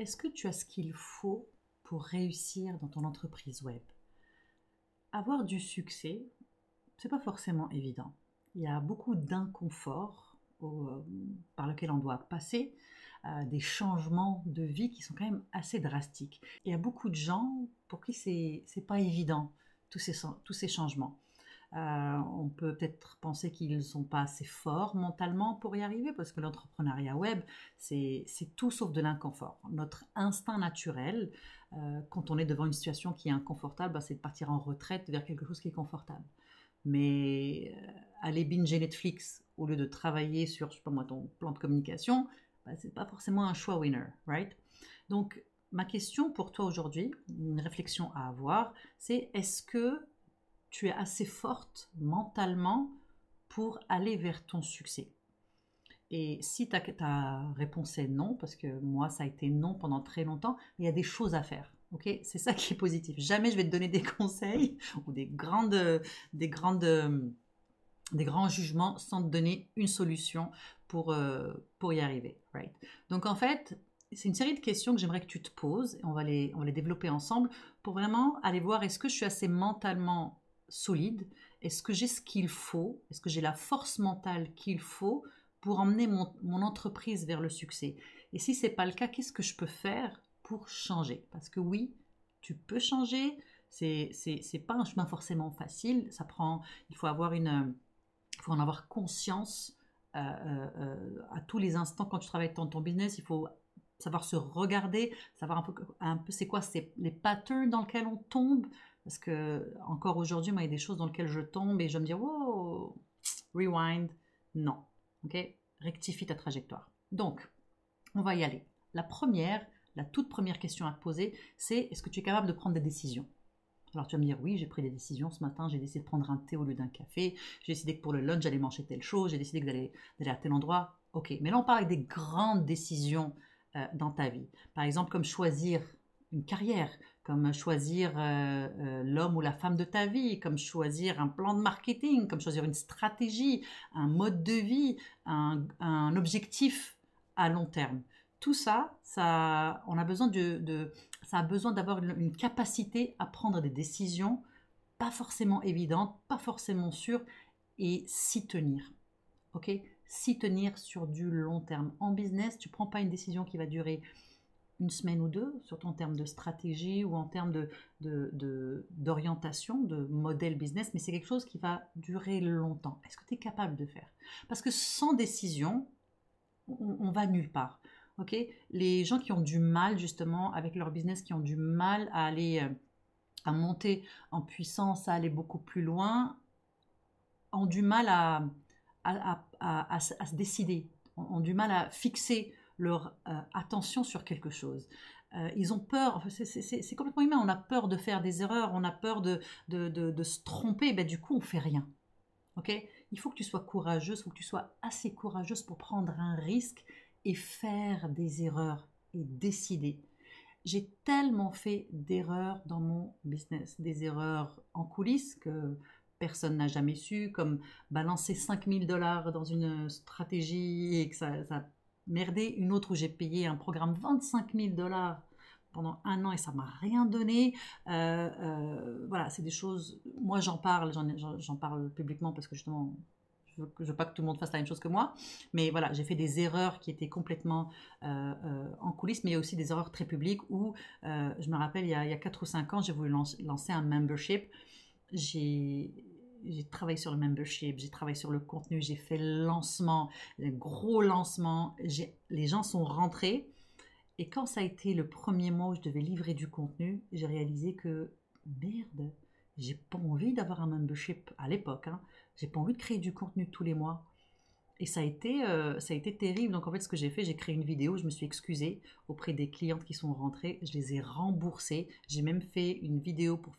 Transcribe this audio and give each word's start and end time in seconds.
est-ce 0.00 0.16
que 0.16 0.28
tu 0.28 0.46
as 0.46 0.52
ce 0.52 0.64
qu'il 0.64 0.94
faut 0.94 1.46
pour 1.82 2.04
réussir 2.04 2.78
dans 2.78 2.88
ton 2.88 3.04
entreprise 3.04 3.62
web? 3.62 3.82
Avoir 5.12 5.44
du 5.44 5.60
succès, 5.60 6.22
c'est 6.96 7.10
pas 7.10 7.20
forcément 7.20 7.68
évident. 7.70 8.14
Il 8.54 8.62
y 8.62 8.66
a 8.66 8.80
beaucoup 8.80 9.14
d'inconfort 9.14 10.38
euh, 10.62 11.04
par 11.54 11.66
lequel 11.66 11.90
on 11.90 11.98
doit 11.98 12.16
passer, 12.30 12.74
euh, 13.26 13.44
des 13.44 13.60
changements 13.60 14.42
de 14.46 14.62
vie 14.62 14.90
qui 14.90 15.02
sont 15.02 15.14
quand 15.14 15.26
même 15.26 15.44
assez 15.52 15.80
drastiques. 15.80 16.40
Il 16.64 16.70
y 16.70 16.74
a 16.74 16.78
beaucoup 16.78 17.10
de 17.10 17.14
gens 17.14 17.68
pour 17.86 18.00
qui 18.00 18.14
c'est 18.14 18.86
pas 18.86 19.00
évident 19.00 19.52
tous 19.90 19.98
ces 19.98 20.68
changements. 20.68 21.20
Euh, 21.76 22.18
on 22.36 22.48
peut 22.48 22.76
peut-être 22.76 23.16
penser 23.20 23.52
qu'ils 23.52 23.76
ne 23.76 23.80
sont 23.80 24.02
pas 24.02 24.22
assez 24.22 24.44
forts 24.44 24.96
mentalement 24.96 25.54
pour 25.54 25.76
y 25.76 25.82
arriver, 25.82 26.12
parce 26.12 26.32
que 26.32 26.40
l'entrepreneuriat 26.40 27.16
web, 27.16 27.40
c'est 27.78 28.26
tout 28.56 28.70
sauf 28.70 28.92
de 28.92 29.00
l'inconfort. 29.00 29.60
Notre 29.70 30.04
instinct 30.16 30.58
naturel, 30.58 31.30
euh, 31.74 32.00
quand 32.10 32.30
on 32.30 32.38
est 32.38 32.44
devant 32.44 32.66
une 32.66 32.72
situation 32.72 33.12
qui 33.12 33.28
est 33.28 33.32
inconfortable, 33.32 33.94
bah, 33.94 34.00
c'est 34.00 34.14
de 34.14 34.20
partir 34.20 34.50
en 34.50 34.58
retraite 34.58 35.08
vers 35.10 35.24
quelque 35.24 35.44
chose 35.44 35.60
qui 35.60 35.68
est 35.68 35.72
confortable. 35.72 36.24
Mais 36.84 37.72
euh, 37.76 37.92
aller 38.22 38.44
binger 38.44 38.80
Netflix 38.80 39.44
au 39.56 39.66
lieu 39.66 39.76
de 39.76 39.84
travailler 39.84 40.46
sur, 40.46 40.70
je 40.70 40.76
sais 40.76 40.82
pas 40.82 40.90
moi, 40.90 41.04
ton 41.04 41.30
plan 41.38 41.52
de 41.52 41.58
communication, 41.58 42.26
bah, 42.66 42.72
c'est 42.76 42.92
pas 42.92 43.06
forcément 43.06 43.44
un 43.44 43.54
choix 43.54 43.78
winner, 43.78 44.06
right? 44.26 44.56
Donc, 45.08 45.40
ma 45.70 45.84
question 45.84 46.32
pour 46.32 46.50
toi 46.50 46.64
aujourd'hui, 46.64 47.12
une 47.28 47.60
réflexion 47.60 48.10
à 48.14 48.28
avoir, 48.28 48.74
c'est 48.98 49.30
est-ce 49.34 49.62
que 49.62 50.04
tu 50.70 50.88
es 50.88 50.92
assez 50.92 51.24
forte 51.24 51.90
mentalement 51.96 52.90
pour 53.48 53.80
aller 53.88 54.16
vers 54.16 54.46
ton 54.46 54.62
succès 54.62 55.12
Et 56.10 56.38
si 56.40 56.68
ta, 56.68 56.80
ta 56.80 57.42
réponse 57.56 57.98
est 57.98 58.08
non, 58.08 58.34
parce 58.34 58.54
que 58.54 58.80
moi 58.80 59.10
ça 59.10 59.24
a 59.24 59.26
été 59.26 59.50
non 59.50 59.74
pendant 59.74 60.00
très 60.00 60.24
longtemps, 60.24 60.56
il 60.78 60.84
y 60.84 60.88
a 60.88 60.92
des 60.92 61.02
choses 61.02 61.34
à 61.34 61.42
faire. 61.42 61.72
Ok, 61.92 62.08
c'est 62.22 62.38
ça 62.38 62.54
qui 62.54 62.72
est 62.72 62.76
positif. 62.76 63.16
Jamais 63.18 63.50
je 63.50 63.56
vais 63.56 63.64
te 63.64 63.70
donner 63.70 63.88
des 63.88 64.02
conseils 64.18 64.78
ou 65.06 65.12
des 65.12 65.26
grandes, 65.26 66.02
des 66.32 66.48
grandes, 66.48 67.32
des 68.12 68.24
grands 68.24 68.48
jugements 68.48 68.96
sans 68.96 69.22
te 69.22 69.28
donner 69.28 69.70
une 69.76 69.88
solution 69.88 70.52
pour 70.86 71.12
euh, 71.12 71.52
pour 71.80 71.92
y 71.92 72.00
arriver. 72.00 72.38
Right? 72.54 72.72
Donc 73.08 73.26
en 73.26 73.34
fait, 73.34 73.76
c'est 74.12 74.28
une 74.28 74.34
série 74.34 74.54
de 74.54 74.60
questions 74.60 74.94
que 74.94 75.00
j'aimerais 75.00 75.20
que 75.20 75.26
tu 75.26 75.42
te 75.42 75.50
poses 75.50 75.96
et 75.96 76.04
on 76.04 76.12
va 76.12 76.22
les 76.22 76.52
on 76.54 76.60
va 76.60 76.64
les 76.64 76.72
développer 76.72 77.08
ensemble 77.08 77.50
pour 77.82 77.94
vraiment 77.94 78.38
aller 78.42 78.60
voir 78.60 78.84
est-ce 78.84 78.98
que 79.00 79.08
je 79.08 79.14
suis 79.14 79.26
assez 79.26 79.48
mentalement 79.48 80.39
solide 80.70 81.28
Est-ce 81.60 81.82
que 81.82 81.92
j'ai 81.92 82.06
ce 82.06 82.20
qu'il 82.20 82.48
faut? 82.48 83.02
Est-ce 83.10 83.20
que 83.20 83.30
j'ai 83.30 83.40
la 83.40 83.52
force 83.52 83.98
mentale 83.98 84.54
qu'il 84.54 84.80
faut 84.80 85.24
pour 85.60 85.80
emmener 85.80 86.06
mon, 86.06 86.62
entreprise 86.62 87.26
vers 87.26 87.40
le 87.40 87.50
succès? 87.50 87.96
Et 88.32 88.38
si 88.38 88.54
ce 88.54 88.66
n'est 88.66 88.72
pas 88.72 88.86
le 88.86 88.92
cas, 88.92 89.08
qu'est-ce 89.08 89.32
que 89.32 89.42
je 89.42 89.56
peux 89.56 89.66
faire 89.66 90.22
pour 90.42 90.68
changer? 90.68 91.26
Parce 91.30 91.48
que 91.48 91.60
oui, 91.60 91.94
tu 92.40 92.54
peux 92.54 92.78
changer. 92.78 93.36
C'est 93.68 94.10
c'est 94.12 94.58
pas 94.58 94.74
un 94.74 94.84
chemin 94.84 95.06
forcément 95.06 95.50
facile. 95.50 96.10
Ça 96.10 96.24
prend. 96.24 96.62
Il 96.88 96.96
faut 96.96 97.06
avoir 97.06 97.34
une. 97.34 97.74
Il 98.38 98.42
faut 98.42 98.52
en 98.52 98.60
avoir 98.60 98.88
conscience 98.88 99.76
euh, 100.16 100.18
euh, 100.18 100.66
euh, 100.78 101.22
à 101.30 101.40
tous 101.40 101.58
les 101.58 101.76
instants 101.76 102.04
quand 102.04 102.18
tu 102.18 102.26
travailles 102.26 102.52
dans 102.54 102.66
ton 102.66 102.80
business. 102.80 103.18
Il 103.18 103.24
faut 103.24 103.46
savoir 104.00 104.24
se 104.24 104.34
regarder, 104.34 105.14
savoir 105.36 105.58
un 105.58 105.62
peu, 105.62 105.72
un 106.00 106.16
peu 106.16 106.32
c'est 106.32 106.48
quoi 106.48 106.62
c'est 106.62 106.92
les 106.96 107.12
patterns 107.12 107.70
dans 107.70 107.82
lesquels 107.82 108.06
on 108.06 108.16
tombe, 108.16 108.66
parce 109.04 109.18
que 109.18 109.72
encore 109.86 110.16
aujourd'hui, 110.16 110.52
moi, 110.52 110.62
il 110.62 110.66
y 110.66 110.68
a 110.68 110.70
des 110.70 110.78
choses 110.78 110.96
dans 110.96 111.06
lesquelles 111.06 111.28
je 111.28 111.40
tombe 111.40 111.80
et 111.80 111.88
je 111.88 111.98
me 111.98 112.04
dis, 112.04 112.14
wow, 112.14 112.96
rewind, 113.54 114.10
non. 114.54 114.84
Ok? 115.24 115.36
Rectifie 115.80 116.26
ta 116.26 116.34
trajectoire. 116.34 116.90
Donc, 117.12 117.50
on 118.14 118.22
va 118.22 118.34
y 118.34 118.44
aller. 118.44 118.66
La 118.92 119.02
première, 119.02 119.64
la 119.96 120.04
toute 120.04 120.28
première 120.28 120.58
question 120.58 120.86
à 120.86 120.92
te 120.92 121.00
poser, 121.00 121.36
c'est 121.56 121.88
est-ce 121.90 122.02
que 122.02 122.10
tu 122.10 122.20
es 122.20 122.22
capable 122.22 122.46
de 122.46 122.52
prendre 122.52 122.74
des 122.74 122.80
décisions? 122.80 123.26
Alors 123.94 124.06
tu 124.06 124.14
vas 124.14 124.20
me 124.20 124.24
dire 124.24 124.38
oui, 124.40 124.56
j'ai 124.56 124.66
pris 124.66 124.82
des 124.82 124.90
décisions 124.90 125.30
ce 125.30 125.42
matin, 125.42 125.68
j'ai 125.68 125.78
décidé 125.78 126.00
de 126.00 126.04
prendre 126.04 126.30
un 126.30 126.36
thé 126.36 126.56
au 126.56 126.64
lieu 126.64 126.74
d'un 126.74 126.86
café, 126.86 127.34
j'ai 127.64 127.72
décidé 127.72 127.96
que 127.96 128.02
pour 128.02 128.12
le 128.12 128.20
lunch 128.20 128.42
j'allais 128.42 128.58
manger 128.58 128.84
telle 128.84 129.02
chose, 129.02 129.32
j'ai 129.32 129.38
décidé 129.38 129.60
d'aller 129.60 129.92
à 130.30 130.36
tel 130.36 130.52
endroit. 130.52 130.96
Ok, 131.12 131.36
mais 131.40 131.50
là 131.50 131.58
on 131.58 131.64
parle 131.64 131.88
des 131.88 131.98
grandes 131.98 132.64
décisions 132.64 133.34
euh, 133.74 133.84
dans 133.94 134.12
ta 134.12 134.28
vie. 134.28 134.48
Par 134.74 134.84
exemple 134.84 135.10
comme 135.10 135.24
choisir 135.24 135.82
une 136.32 136.44
carrière, 136.44 136.90
comme 137.22 137.52
choisir 137.52 138.12
euh, 138.16 138.68
euh, 138.78 139.02
l'homme 139.04 139.36
ou 139.36 139.40
la 139.40 139.52
femme 139.52 139.76
de 139.76 139.84
ta 139.84 140.06
vie, 140.06 140.40
comme 140.40 140.58
choisir 140.58 141.20
un 141.20 141.28
plan 141.28 141.54
de 141.54 141.60
marketing, 141.60 142.28
comme 142.28 142.40
choisir 142.40 142.64
une 142.64 142.74
stratégie, 142.74 143.64
un 143.94 144.06
mode 144.06 144.42
de 144.42 144.52
vie, 144.52 144.96
un, 145.26 146.16
objectif 146.16 146.96
à 147.36 147.48
long 147.48 147.66
terme. 147.66 148.02
Tout 148.38 148.54
ça, 148.54 148.98
ça, 149.02 149.82
on 149.86 149.98
a 149.98 150.04
besoin 150.04 150.28
de, 150.28 150.58
de 150.58 150.92
ça 151.22 151.38
a 151.38 151.42
besoin 151.42 151.72
d'avoir 151.72 151.98
une, 151.98 152.14
une, 152.18 152.32
capacité 152.32 153.14
à 153.18 153.26
prendre 153.26 153.60
des 153.60 153.70
décisions 153.70 154.42
pas 154.98 155.10
forcément 155.10 155.62
évidentes, 155.62 156.14
pas 156.28 156.38
forcément 156.38 156.90
sûres, 156.90 157.22
et 157.78 158.04
s'y 158.06 158.46
tenir. 158.46 158.92
Ok, 159.54 159.70
s'y 160.06 160.38
tenir 160.38 160.76
sur 160.78 161.06
du 161.06 161.30
long 161.30 161.60
terme. 161.60 161.92
En 162.00 162.12
business, 162.12 162.58
tu 162.58 162.68
prends 162.68 162.86
pas 162.86 163.00
une 163.00 163.08
décision 163.08 163.44
qui 163.44 163.56
va 163.56 163.66
durer 163.66 164.02
une 164.80 164.90
semaine 164.90 165.20
ou 165.20 165.28
deux, 165.28 165.60
surtout 165.64 165.86
en 165.86 165.92
termes 165.92 166.16
de 166.16 166.24
stratégie 166.24 167.04
ou 167.04 167.14
en 167.14 167.24
termes 167.24 167.52
d'orientation, 168.00 169.82
de, 169.82 169.96
de, 169.96 170.06
de 170.06 170.12
modèle 170.12 170.56
business, 170.56 170.90
mais 170.94 171.00
c'est 171.00 171.12
quelque 171.12 171.26
chose 171.26 171.44
qui 171.44 171.58
va 171.58 171.82
durer 171.96 172.40
longtemps. 172.40 173.00
Est-ce 173.06 173.16
que 173.16 173.24
tu 173.26 173.34
es 173.34 173.36
capable 173.36 173.76
de 173.76 173.84
faire? 173.86 174.08
Parce 174.48 174.62
que 174.62 174.70
sans 174.70 175.12
décision, 175.12 175.86
on, 176.66 176.96
on, 176.98 177.10
va 177.10 177.26
nulle 177.26 177.52
part. 177.52 177.80
Les 178.70 179.04
gens 179.04 179.18
qui 179.18 179.32
ont 179.32 179.40
du 179.40 179.58
mal 179.58 179.98
justement 179.98 180.52
avec 180.52 180.74
leur 180.74 180.90
business, 180.90 181.22
qui 181.22 181.32
ont 181.34 181.40
du 181.40 181.56
mal 181.56 182.08
à 182.12 182.26
aller, 182.26 182.60
euh, 182.62 182.68
à 183.44 183.52
monter 183.52 184.04
en 184.30 184.40
puissance, 184.40 185.08
à 185.08 185.14
aller 185.14 185.30
beaucoup 185.30 185.58
plus 185.58 185.82
loin, 185.82 186.38
ont 187.52 187.66
du 187.66 187.82
mal 187.82 188.08
à, 188.08 188.44
à, 189.04 189.44
à 189.60 190.00
se 190.00 190.34
décider, 190.34 190.88
ont 191.16 191.40
du 191.40 191.54
mal 191.54 191.70
à 191.70 191.90
fixer 191.90 192.54
leur 192.80 193.14
euh, 193.28 193.32
attention 193.54 194.02
sur 194.02 194.24
quelque 194.24 194.50
chose. 194.50 194.88
Euh, 195.36 195.50
ils 195.56 195.72
ont 195.72 195.78
peur, 195.78 196.26
c'est 196.28 196.96
complètement 196.96 197.22
humain, 197.22 197.40
on 197.40 197.48
a 197.48 197.56
peur 197.56 197.86
de 197.86 197.96
faire 197.96 198.20
des 198.20 198.42
erreurs, 198.42 198.72
on 198.74 198.82
a 198.82 198.90
peur 198.90 199.22
de, 199.22 199.40
se 199.68 200.42
tromper, 200.42 200.92
ben, 200.92 201.06
du 201.06 201.20
coup 201.20 201.36
on 201.36 201.40
fait 201.40 201.60
rien. 201.60 201.86
ok? 202.56 202.72
Il 203.12 203.20
faut 203.20 203.30
que 203.30 203.36
tu 203.36 203.44
sois 203.44 203.60
courageuse, 203.60 204.20
il 204.20 204.22
faut 204.24 204.30
que 204.30 204.36
tu 204.36 204.42
sois 204.42 204.76
assez 204.82 205.14
courageuse 205.14 205.62
pour 205.62 205.78
prendre 205.78 206.12
un 206.18 206.34
risque 206.34 206.84
et 207.24 207.34
faire 207.34 208.08
des 208.08 208.42
erreurs 208.42 208.88
et 209.14 209.24
décider. 209.24 210.00
J'ai 210.64 210.90
tellement 211.04 211.52
fait 211.52 211.86
d'erreurs 211.92 212.60
dans 212.66 212.80
mon 212.80 213.14
business, 213.24 213.80
des 213.80 214.04
erreurs 214.04 214.60
en 214.74 214.84
coulisses 214.84 215.36
que 215.36 215.78
personne 216.18 216.56
n'a 216.56 216.68
jamais 216.68 216.96
su, 216.96 217.30
comme 217.32 217.60
balancer 217.90 218.34
5000 218.34 218.86
dollars 218.86 219.32
dans 219.32 219.44
une 219.44 219.88
stratégie 219.88 220.96
et 221.00 221.08
que 221.08 221.16
ça 221.16 221.44
merdé, 222.10 222.44
une 222.44 222.72
autre 222.72 222.90
où 222.92 222.94
j'ai 222.94 223.08
payé 223.08 223.46
un 223.46 223.56
programme 223.56 223.94
25 223.94 224.52
000 224.54 224.74
dollars 224.74 225.22
pendant 225.72 226.00
un 226.04 226.24
an 226.24 226.32
et 226.32 226.36
ça 226.36 226.52
m'a 226.52 226.68
rien 226.80 227.06
donné. 227.06 227.54
Euh, 227.88 228.30
euh, 228.40 229.06
voilà, 229.08 229.30
c'est 229.30 229.42
des 229.42 229.50
choses. 229.50 230.00
Moi, 230.20 230.40
j'en 230.40 230.58
parle, 230.58 230.92
j'en 231.38 231.56
parle 231.56 231.90
publiquement 231.90 232.32
parce 232.32 232.48
que 232.48 232.56
justement, 232.56 232.94
je 233.46 233.62
veux, 233.62 233.72
veux 233.78 233.96
pas 233.96 234.04
que 234.04 234.14
tout 234.14 234.22
le 234.22 234.26
monde 234.26 234.38
fasse 234.38 234.52
la 234.52 234.58
même 234.58 234.66
chose 234.66 234.80
que 234.80 234.88
moi. 234.88 235.14
Mais 235.52 235.70
voilà, 235.70 235.92
j'ai 235.92 236.04
fait 236.04 236.14
des 236.14 236.40
erreurs 236.40 236.80
qui 236.80 236.90
étaient 236.90 237.08
complètement 237.08 237.70
euh, 238.02 238.34
en 238.80 238.92
coulisses, 238.92 239.24
mais 239.24 239.30
il 239.30 239.34
y 239.34 239.36
a 239.36 239.40
aussi 239.40 239.56
des 239.56 239.70
erreurs 239.70 239.92
très 239.92 240.04
publiques 240.04 240.42
où, 240.50 240.74
je 241.02 241.50
me 241.50 241.56
rappelle, 241.56 241.84
il 241.84 241.90
y 241.90 241.94
a, 241.94 242.04
il 242.04 242.10
y 242.10 242.14
a 242.14 242.18
4 242.18 242.42
ou 242.42 242.46
5 242.46 242.74
ans, 242.74 242.80
j'ai 242.80 242.92
voulu 242.92 243.10
lancer 243.10 243.72
un 243.72 243.82
membership. 243.82 244.50
J'ai 246.44 246.64
travaillé 246.64 246.96
sur 246.96 247.12
le 247.12 247.18
membership, 247.18 247.78
j'ai 247.78 247.90
travaillé 247.90 248.14
sur 248.14 248.30
le 248.30 248.40
contenu, 248.40 248.80
j'ai 248.80 248.96
fait 248.96 249.18
le 249.18 249.44
lancement, 249.44 250.10
le 250.38 250.50
gros 250.50 251.02
lancement. 251.02 251.76
Les 252.30 252.46
gens 252.46 252.62
sont 252.62 252.84
rentrés. 252.84 253.50
Et 254.18 254.28
quand 254.28 254.46
ça 254.46 254.60
a 254.60 254.64
été 254.64 254.92
le 254.92 255.08
premier 255.08 255.50
mois 255.50 255.68
où 255.68 255.74
je 255.74 255.80
devais 255.80 256.00
livrer 256.00 256.34
du 256.34 256.48
contenu, 256.48 257.02
j'ai 257.12 257.26
réalisé 257.26 257.74
que 257.74 258.12
merde, 258.60 259.12
j'ai 259.56 259.74
pas 259.74 259.98
envie 259.98 260.34
d'avoir 260.34 260.62
un 260.62 260.66
membership 260.66 261.30
à 261.38 261.48
l'époque. 261.48 261.88
Hein. 261.88 262.00
J'ai 262.36 262.46
pas 262.46 262.60
envie 262.60 262.74
de 262.74 262.78
créer 262.78 262.98
du 262.98 263.12
contenu 263.12 263.48
tous 263.48 263.64
les 263.64 263.74
mois. 263.74 264.04
Et 264.78 264.86
ça 264.86 265.00
a 265.00 265.02
été, 265.02 265.44
euh, 265.44 265.78
ça 265.78 265.92
a 265.92 265.96
été 265.96 266.16
terrible. 266.16 266.52
Donc 266.52 266.66
en 266.66 266.72
fait, 266.72 266.80
ce 266.80 266.88
que 266.88 266.96
j'ai 266.96 267.10
fait, 267.10 267.22
j'ai 267.24 267.36
créé 267.36 267.54
une 267.54 267.64
vidéo. 267.64 267.98
Je 267.98 268.04
me 268.04 268.10
suis 268.10 268.24
excusée 268.24 268.80
auprès 269.08 269.34
des 269.34 269.50
clientes 269.50 269.84
qui 269.84 269.92
sont 269.92 270.12
rentrées. 270.12 270.58
Je 270.62 270.72
les 270.72 270.94
ai 270.94 271.00
remboursées. 271.00 271.88
J'ai 272.08 272.22
même 272.22 272.40
fait 272.40 272.72
une 272.72 272.98
vidéo 272.98 273.36
pour 273.36 273.54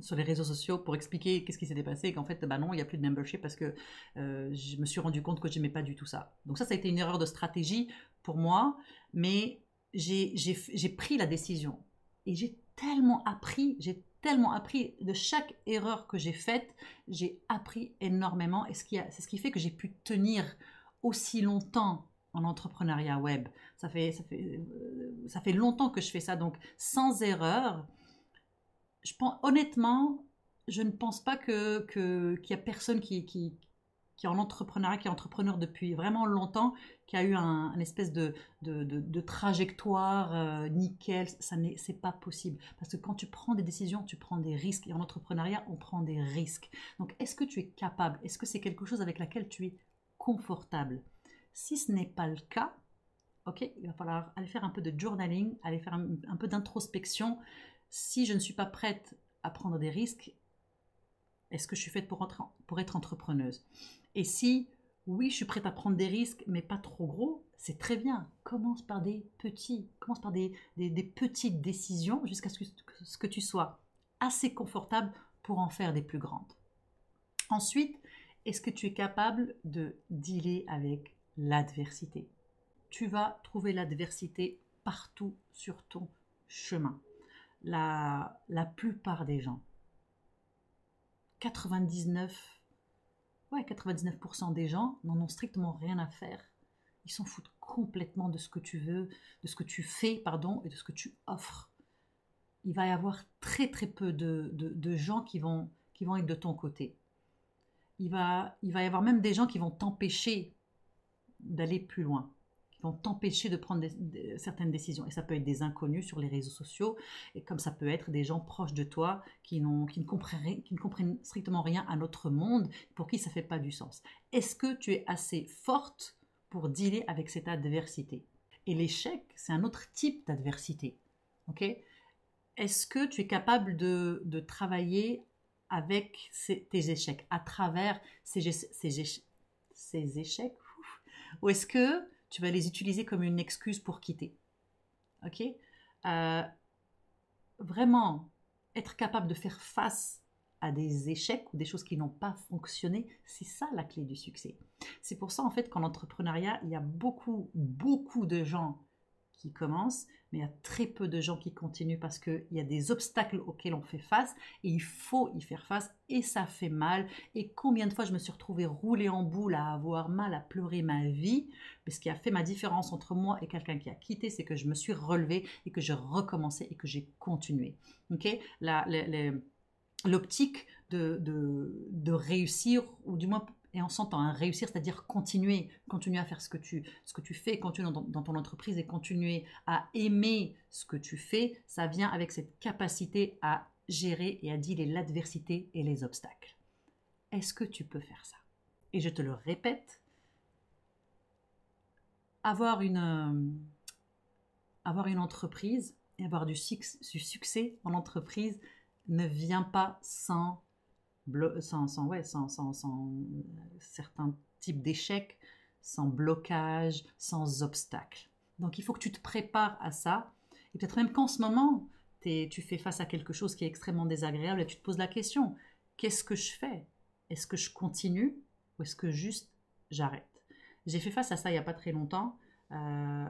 sur 0.00 0.16
les 0.16 0.22
réseaux 0.22 0.44
sociaux 0.44 0.78
pour 0.78 0.94
expliquer 0.94 1.44
qu'est-ce 1.44 1.58
qui 1.58 1.66
s'était 1.66 1.82
passé 1.82 2.08
et 2.08 2.12
qu'en 2.12 2.24
fait, 2.24 2.44
bah 2.44 2.58
non, 2.58 2.72
il 2.72 2.76
n'y 2.76 2.82
a 2.82 2.84
plus 2.84 2.98
de 2.98 3.02
membership 3.02 3.40
parce 3.40 3.56
que 3.56 3.74
euh, 4.16 4.52
je 4.52 4.76
me 4.78 4.86
suis 4.86 5.00
rendu 5.00 5.22
compte 5.22 5.40
que 5.40 5.48
j'aimais 5.48 5.68
pas 5.68 5.82
du 5.82 5.94
tout 5.94 6.06
ça. 6.06 6.36
Donc 6.46 6.58
ça, 6.58 6.64
ça 6.64 6.74
a 6.74 6.76
été 6.76 6.88
une 6.88 6.98
erreur 6.98 7.18
de 7.18 7.26
stratégie 7.26 7.88
pour 8.22 8.36
moi, 8.36 8.76
mais 9.12 9.62
j'ai 9.94 10.94
pris 10.96 11.18
la 11.18 11.26
décision 11.26 11.78
et 12.26 12.34
j'ai 12.34 12.58
tellement 12.76 13.22
appris, 13.24 13.76
j'ai 13.78 14.04
tellement 14.22 14.52
appris 14.52 14.94
de 15.00 15.12
chaque 15.12 15.54
erreur 15.66 16.06
que 16.06 16.16
j'ai 16.16 16.32
faite, 16.32 16.74
j'ai 17.08 17.42
appris 17.48 17.94
énormément 18.00 18.66
et 18.66 18.74
c'est 18.74 19.20
ce 19.20 19.28
qui 19.28 19.38
fait 19.38 19.50
que 19.50 19.60
j'ai 19.60 19.70
pu 19.70 19.92
tenir 20.04 20.44
aussi 21.02 21.40
longtemps 21.40 22.08
en 22.32 22.44
entrepreneuriat 22.44 23.18
web. 23.18 23.48
Ça 23.76 23.88
fait, 23.88 24.12
ça 24.12 24.22
fait, 24.24 24.40
euh, 24.40 25.24
ça 25.28 25.40
fait 25.40 25.52
longtemps 25.52 25.90
que 25.90 26.00
je 26.00 26.10
fais 26.10 26.20
ça, 26.20 26.36
donc 26.36 26.56
sans 26.78 27.22
erreur. 27.22 27.86
Honnêtement, 29.42 30.24
je 30.68 30.82
ne 30.82 30.90
pense 30.90 31.22
pas 31.22 31.36
que 31.36 31.86
qu'il 31.86 32.50
y 32.50 32.54
a 32.54 32.62
personne 32.62 33.00
qui, 33.00 33.24
qui, 33.26 33.58
est 34.22 34.28
en 34.28 34.38
entrepreneuriat, 34.38 34.98
qui 34.98 35.08
est 35.08 35.10
entrepreneur 35.10 35.58
depuis 35.58 35.94
vraiment 35.94 36.26
longtemps, 36.26 36.74
qui 37.06 37.16
a 37.16 37.24
eu 37.24 37.34
un, 37.34 37.78
espèce 37.80 38.12
de, 38.12 38.34
de, 38.62 38.84
de, 38.84 39.20
trajectoire 39.20 40.34
euh, 40.34 40.68
nickel. 40.68 41.26
Ça 41.40 41.56
n'est, 41.56 41.76
pas 42.00 42.12
possible. 42.12 42.58
Parce 42.78 42.92
que 42.92 42.96
quand 42.96 43.14
tu 43.14 43.26
prends 43.26 43.54
des 43.54 43.64
décisions, 43.64 44.04
tu 44.04 44.16
prends 44.16 44.38
des 44.38 44.54
risques. 44.54 44.86
Et 44.86 44.92
en 44.92 45.00
entrepreneuriat, 45.00 45.64
on 45.68 45.76
prend 45.76 46.02
des 46.02 46.20
risques. 46.20 46.70
Donc, 47.00 47.16
est-ce 47.18 47.34
que 47.34 47.44
tu 47.44 47.58
es 47.58 47.66
capable 47.66 48.20
Est-ce 48.22 48.38
que 48.38 48.46
c'est 48.46 48.60
quelque 48.60 48.84
chose 48.84 49.02
avec 49.02 49.18
laquelle 49.18 49.48
tu 49.48 49.66
es 49.66 49.76
confortable? 50.18 51.02
Si 51.52 51.76
ce 51.76 51.90
n'est 51.90 52.06
pas 52.06 52.28
le 52.28 52.40
cas, 52.48 52.72
ok, 53.46 53.68
il 53.76 53.86
va 53.86 53.92
falloir 53.92 54.32
aller 54.36 54.46
faire 54.46 54.64
un 54.64 54.70
peu 54.70 54.80
de 54.80 54.98
journaling, 54.98 55.56
aller 55.62 55.80
faire 55.80 55.94
un 55.94 56.36
peu 56.36 56.46
d'introspection. 56.46 57.38
Si 57.94 58.24
je 58.24 58.32
ne 58.32 58.38
suis 58.38 58.54
pas 58.54 58.64
prête 58.64 59.14
à 59.42 59.50
prendre 59.50 59.78
des 59.78 59.90
risques, 59.90 60.32
est-ce 61.50 61.68
que 61.68 61.76
je 61.76 61.82
suis 61.82 61.90
faite 61.90 62.08
pour, 62.08 62.26
être 62.80 62.96
entrepreneuse? 62.96 63.66
Et 64.14 64.24
si 64.24 64.66
oui, 65.06 65.28
je 65.28 65.36
suis 65.36 65.44
prête 65.44 65.66
à 65.66 65.70
prendre 65.70 65.98
des 65.98 66.06
risques, 66.06 66.42
mais 66.46 66.62
pas 66.62 66.78
trop 66.78 67.06
gros, 67.06 67.44
c'est 67.58 67.78
très 67.78 67.98
bien. 67.98 68.30
Commence 68.44 68.80
par 68.80 69.02
des 69.02 69.26
petits, 69.36 69.90
commence 70.00 70.22
par 70.22 70.32
des, 70.32 70.54
petites 71.14 71.60
décisions 71.60 72.24
jusqu'à 72.24 72.48
ce 72.48 72.60
que, 72.60 72.64
ce 73.04 73.18
que 73.18 73.26
tu 73.26 73.42
sois 73.42 73.78
assez 74.20 74.54
confortable 74.54 75.12
pour 75.42 75.58
en 75.58 75.68
faire 75.68 75.92
des 75.92 76.00
plus 76.00 76.18
grandes. 76.18 76.54
Ensuite, 77.50 78.00
est-ce 78.46 78.62
que 78.62 78.70
tu 78.70 78.86
es 78.86 78.94
capable 78.94 79.54
de 79.64 79.94
dealer 80.08 80.64
avec 80.66 81.14
l'adversité? 81.36 82.26
Tu 82.88 83.06
vas 83.06 83.38
trouver 83.44 83.74
l'adversité 83.74 84.58
partout 84.82 85.36
sur 85.50 85.82
ton 85.82 86.08
chemin. 86.48 86.98
La, 87.62 88.40
la 88.48 88.66
plupart 88.66 89.24
des 89.24 89.40
gens 89.40 89.62
99, 91.42 92.60
ouais, 93.50 93.62
99% 93.62 94.52
des 94.52 94.68
gens 94.68 95.00
n'en 95.02 95.20
ont 95.20 95.28
strictement 95.28 95.72
rien 95.72 95.98
à 95.98 96.06
faire. 96.06 96.40
Ils 97.04 97.10
s'en 97.10 97.24
foutent 97.24 97.52
complètement 97.58 98.28
de 98.28 98.38
ce 98.38 98.48
que 98.48 98.60
tu 98.60 98.78
veux, 98.78 99.08
de 99.42 99.48
ce 99.48 99.56
que 99.56 99.64
tu 99.64 99.82
fais, 99.82 100.18
pardon, 100.18 100.62
et 100.64 100.68
de 100.68 100.76
ce 100.76 100.84
que 100.84 100.92
tu 100.92 101.16
offres. 101.26 101.72
Il 102.62 102.74
va 102.74 102.86
y 102.86 102.90
avoir 102.90 103.24
très 103.40 103.72
très 103.72 103.88
peu 103.88 104.12
de, 104.12 104.50
de, 104.52 104.96
gens 104.96 105.22
qui 105.22 105.40
vont, 105.40 105.68
qui 105.94 106.04
vont 106.04 106.14
être 106.14 106.26
de 106.26 106.34
ton 106.34 106.54
côté. 106.54 106.96
Il 107.98 108.10
va, 108.10 108.56
il 108.62 108.72
va 108.72 108.84
y 108.84 108.86
avoir 108.86 109.02
même 109.02 109.20
des 109.20 109.34
gens 109.34 109.48
qui 109.48 109.58
vont 109.58 109.72
t'empêcher 109.72 110.54
d'aller 111.40 111.80
plus 111.80 112.04
loin 112.04 112.32
vont 112.82 112.92
t'empêcher 112.92 113.48
de 113.48 113.56
prendre 113.56 113.86
certaines 114.36 114.70
décisions. 114.70 115.06
Et 115.06 115.10
ça 115.10 115.22
peut 115.22 115.34
être 115.34 115.44
des 115.44 115.62
inconnus 115.62 116.06
sur 116.06 116.18
les 116.20 116.28
réseaux 116.28 116.50
sociaux, 116.50 116.96
et 117.34 117.42
comme 117.42 117.58
ça 117.58 117.70
peut 117.70 117.88
être 117.88 118.10
des 118.10 118.24
gens 118.24 118.40
proches 118.40 118.74
de 118.74 118.84
toi 118.84 119.22
qui, 119.42 119.62
qui, 119.90 120.00
ne, 120.00 120.04
comprennent, 120.04 120.62
qui 120.62 120.74
ne 120.74 120.78
comprennent 120.78 121.18
strictement 121.22 121.62
rien 121.62 121.84
à 121.88 121.96
notre 121.96 122.30
monde, 122.30 122.68
pour 122.94 123.06
qui 123.06 123.18
ça 123.18 123.30
ne 123.30 123.34
fait 123.34 123.42
pas 123.42 123.58
du 123.58 123.70
sens. 123.70 124.02
Est-ce 124.32 124.56
que 124.56 124.74
tu 124.74 124.92
es 124.92 125.04
assez 125.06 125.46
forte 125.46 126.16
pour 126.50 126.68
dealer 126.68 127.04
avec 127.06 127.30
cette 127.30 127.48
adversité? 127.48 128.24
Et 128.66 128.74
l'échec, 128.74 129.22
c'est 129.34 129.52
un 129.52 129.64
autre 129.64 129.90
type 129.92 130.26
d'adversité. 130.26 130.98
ok? 131.48 131.64
Est-ce 132.56 132.86
que 132.86 133.06
tu 133.06 133.22
es 133.22 133.26
capable 133.26 133.76
de, 133.76 134.22
de 134.24 134.40
travailler 134.40 135.24
avec 135.70 136.30
tes 136.70 136.90
échecs, 136.90 137.26
à 137.30 137.38
travers 137.38 137.98
ces, 138.24 138.52
ces, 138.52 139.22
ces 139.72 140.18
échecs? 140.18 140.54
Ou 141.40 141.48
est-ce 141.48 141.66
que 141.66 142.06
tu 142.32 142.42
vas 142.42 142.50
les 142.50 142.68
utiliser 142.68 143.06
comme 143.06 143.22
une 143.24 143.38
excuse 143.40 143.80
pour 143.80 144.00
quitter. 144.00 144.36
Ok? 145.24 145.42
Euh, 146.06 146.42
Vraiment, 147.58 148.30
être 148.74 148.96
capable 148.96 149.28
de 149.28 149.34
faire 149.34 149.60
face 149.60 150.20
à 150.60 150.72
des 150.72 151.10
échecs 151.10 151.52
ou 151.52 151.56
des 151.56 151.64
choses 151.64 151.84
qui 151.84 151.96
n'ont 151.96 152.08
pas 152.08 152.34
fonctionné, 152.48 153.08
c'est 153.24 153.44
ça 153.44 153.68
la 153.74 153.84
clé 153.84 154.04
du 154.04 154.16
succès. 154.16 154.58
C'est 155.00 155.16
pour 155.16 155.32
ça 155.32 155.42
en 155.42 155.50
fait 155.50 155.68
qu'en 155.68 155.82
entrepreneuriat, 155.82 156.60
il 156.64 156.70
y 156.70 156.76
a 156.76 156.80
beaucoup, 156.80 157.50
beaucoup 157.54 158.26
de 158.26 158.42
gens 158.44 158.84
qui 159.42 159.52
mais 160.32 160.38
il 160.38 160.40
y 160.40 160.44
a 160.44 160.52
très 160.62 160.86
peu 160.86 161.08
de 161.08 161.20
gens 161.20 161.36
qui 161.36 161.52
continuent 161.52 161.98
parce 161.98 162.18
qu'il 162.18 162.46
y 162.52 162.60
a 162.60 162.64
des 162.64 162.90
obstacles 162.90 163.40
auxquels 163.46 163.74
on 163.74 163.82
fait 163.82 163.98
face 163.98 164.34
et 164.64 164.70
il 164.70 164.80
faut 164.80 165.30
y 165.34 165.42
faire 165.42 165.66
face 165.66 165.90
et 166.08 166.22
ça 166.22 166.46
fait 166.46 166.68
mal. 166.70 167.06
Et 167.34 167.52
combien 167.52 167.86
de 167.86 167.92
fois 167.92 168.04
je 168.04 168.12
me 168.12 168.18
suis 168.18 168.32
retrouvée 168.32 168.64
roulée 168.64 169.08
en 169.08 169.24
boule 169.24 169.54
à 169.54 169.72
avoir 169.72 170.08
mal, 170.08 170.32
à 170.32 170.40
pleurer 170.40 170.82
ma 170.82 171.08
vie? 171.08 171.50
Mais 171.86 171.92
ce 171.92 172.00
qui 172.00 172.08
a 172.08 172.14
fait 172.14 172.30
ma 172.30 172.42
différence 172.42 172.92
entre 172.92 173.14
moi 173.14 173.38
et 173.42 173.46
quelqu'un 173.46 173.78
qui 173.78 173.90
a 173.90 173.94
quitté, 173.94 174.30
c'est 174.30 174.44
que 174.44 174.56
je 174.56 174.66
me 174.66 174.74
suis 174.74 174.94
relevée 174.94 175.46
et 175.66 175.70
que 175.70 175.80
j'ai 175.80 175.92
recommencé 175.92 176.66
et 176.70 176.76
que 176.76 176.86
j'ai 176.86 177.08
continué. 177.18 177.76
Ok? 178.10 178.26
L'optique 180.04 180.66
de, 180.90 181.18
de, 181.20 181.88
de 181.90 182.12
réussir, 182.12 182.82
ou 183.04 183.16
du 183.16 183.26
moins 183.26 183.46
et 183.74 183.82
on 183.82 183.88
s'entend, 183.88 184.20
un 184.20 184.32
réussir, 184.32 184.68
c'est-à-dire 184.68 185.06
continuer, 185.06 185.70
continuer 185.88 186.18
à 186.18 186.24
faire 186.24 186.40
ce 186.40 186.48
que 186.48 186.58
tu, 186.58 186.84
ce 187.04 187.12
que 187.14 187.22
tu 187.22 187.32
fais, 187.32 187.58
continuer 187.58 187.90
dans, 187.90 188.22
ton 188.22 188.34
entreprise 188.34 188.76
et 188.76 188.84
continuer 188.84 189.46
à 189.66 189.88
aimer 189.94 190.56
ce 190.70 190.84
que 190.84 190.96
tu 190.96 191.16
fais, 191.16 191.62
ça 191.66 191.86
vient 191.86 192.08
avec 192.10 192.32
cette 192.32 192.58
capacité 192.58 193.38
à 193.40 193.68
gérer 193.88 194.38
et 194.42 194.52
à 194.52 194.58
dealer 194.58 194.86
l'adversité 194.86 195.70
et 195.72 195.82
les 195.82 196.04
obstacles. 196.04 196.56
Est-ce 197.30 197.54
que 197.54 197.64
tu 197.64 197.84
peux 197.84 198.00
faire 198.00 198.24
ça? 198.26 198.36
Et 198.92 199.00
je 199.00 199.08
te 199.08 199.22
le 199.22 199.32
répète, 199.32 200.02
avoir 202.42 202.82
une, 202.82 202.98
euh, 202.98 203.50
avoir 204.84 205.06
une 205.06 205.18
entreprise 205.18 205.96
et 206.18 206.26
avoir 206.26 206.44
du 206.44 206.56
succès 206.56 207.78
en 207.84 207.94
entreprise 207.94 208.60
ne 209.08 209.26
vient 209.26 209.62
pas 209.62 209.98
sans 210.02 210.62
sans, 211.60 211.86
sans, 211.86 212.06
ouais, 212.06 212.22
sans, 212.22 212.48
sans, 212.48 212.72
sans 212.72 213.12
certains 213.78 214.34
types 214.60 214.82
d'échecs, 214.82 215.38
sans 215.80 216.06
blocage, 216.06 217.04
sans 217.18 217.62
obstacle. 217.62 218.28
Donc 218.58 218.78
il 218.78 218.82
faut 218.82 218.92
que 218.92 218.98
tu 218.98 219.12
te 219.12 219.20
prépares 219.20 219.76
à 219.80 219.90
ça. 219.90 220.32
Et 220.74 220.78
peut-être 220.78 220.96
même 220.96 221.12
qu'en 221.12 221.26
ce 221.26 221.42
moment, 221.42 221.88
tu 222.20 222.62
fais 222.62 222.78
face 222.78 223.00
à 223.00 223.06
quelque 223.06 223.32
chose 223.32 223.56
qui 223.56 223.64
est 223.64 223.68
extrêmement 223.68 224.06
désagréable 224.06 224.60
et 224.60 224.66
tu 224.66 224.76
te 224.76 224.82
poses 224.82 224.98
la 224.98 225.08
question, 225.08 225.56
qu'est-ce 225.96 226.24
que 226.24 226.36
je 226.36 226.52
fais? 226.52 226.86
Est-ce 227.30 227.46
que 227.46 227.56
je 227.56 227.72
continue 227.72 228.36
ou 228.78 228.82
est-ce 228.82 228.96
que 228.96 229.10
juste 229.10 229.50
j'arrête? 229.90 230.28
J'ai 230.86 231.00
fait 231.00 231.10
face 231.10 231.32
à 231.32 231.36
ça 231.36 231.50
il 231.50 231.54
n'y 231.54 231.58
a 231.58 231.62
pas 231.62 231.74
très 231.74 231.92
longtemps, 231.92 232.38
euh, 232.70 233.28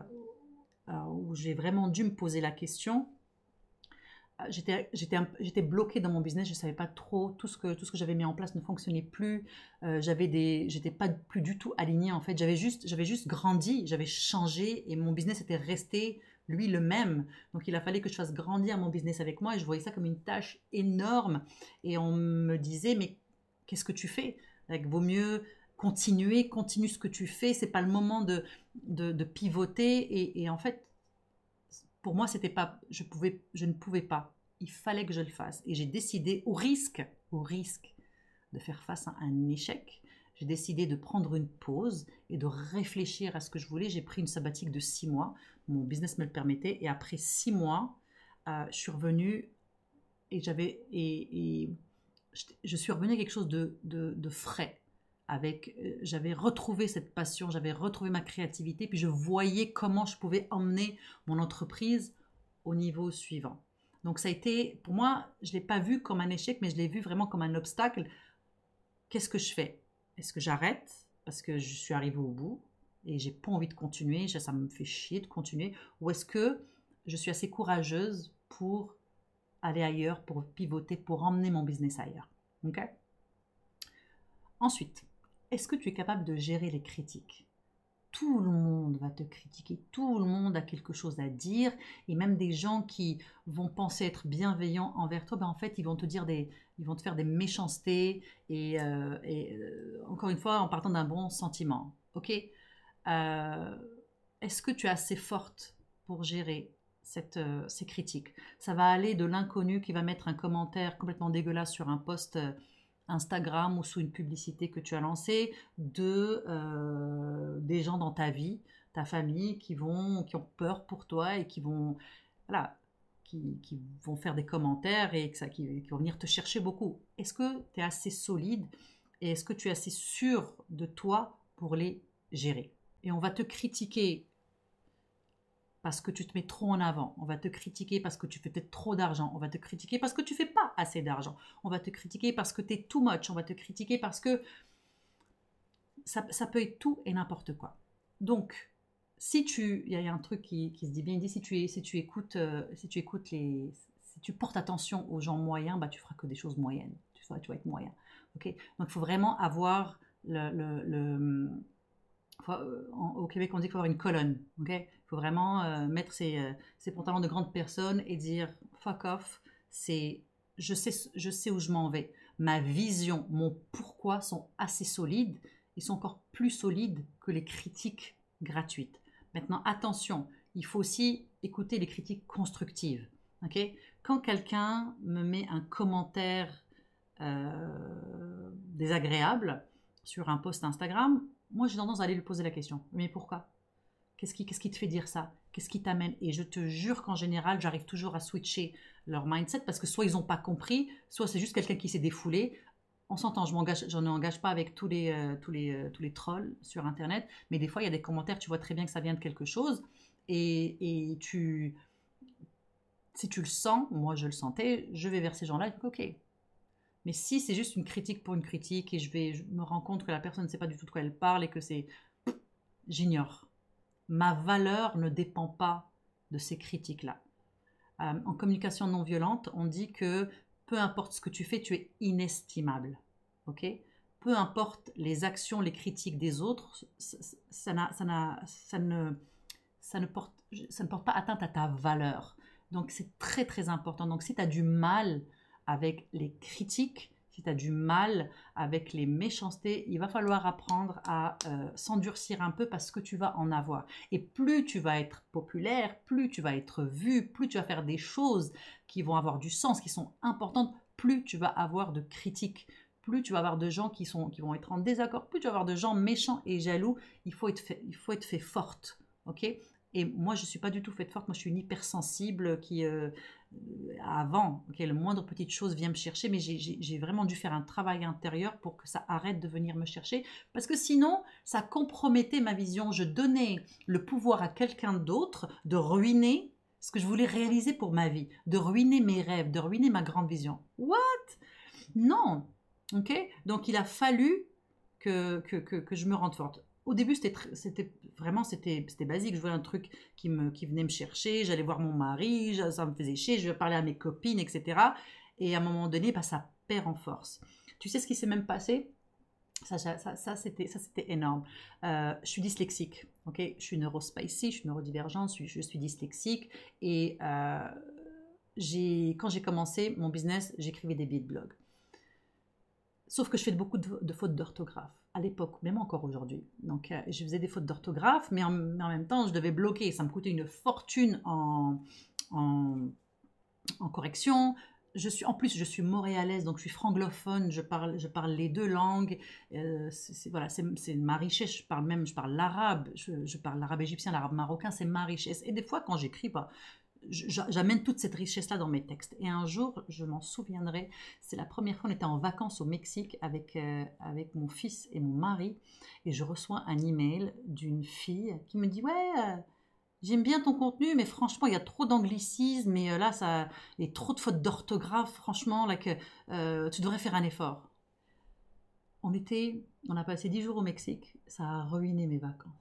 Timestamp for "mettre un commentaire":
110.03-110.99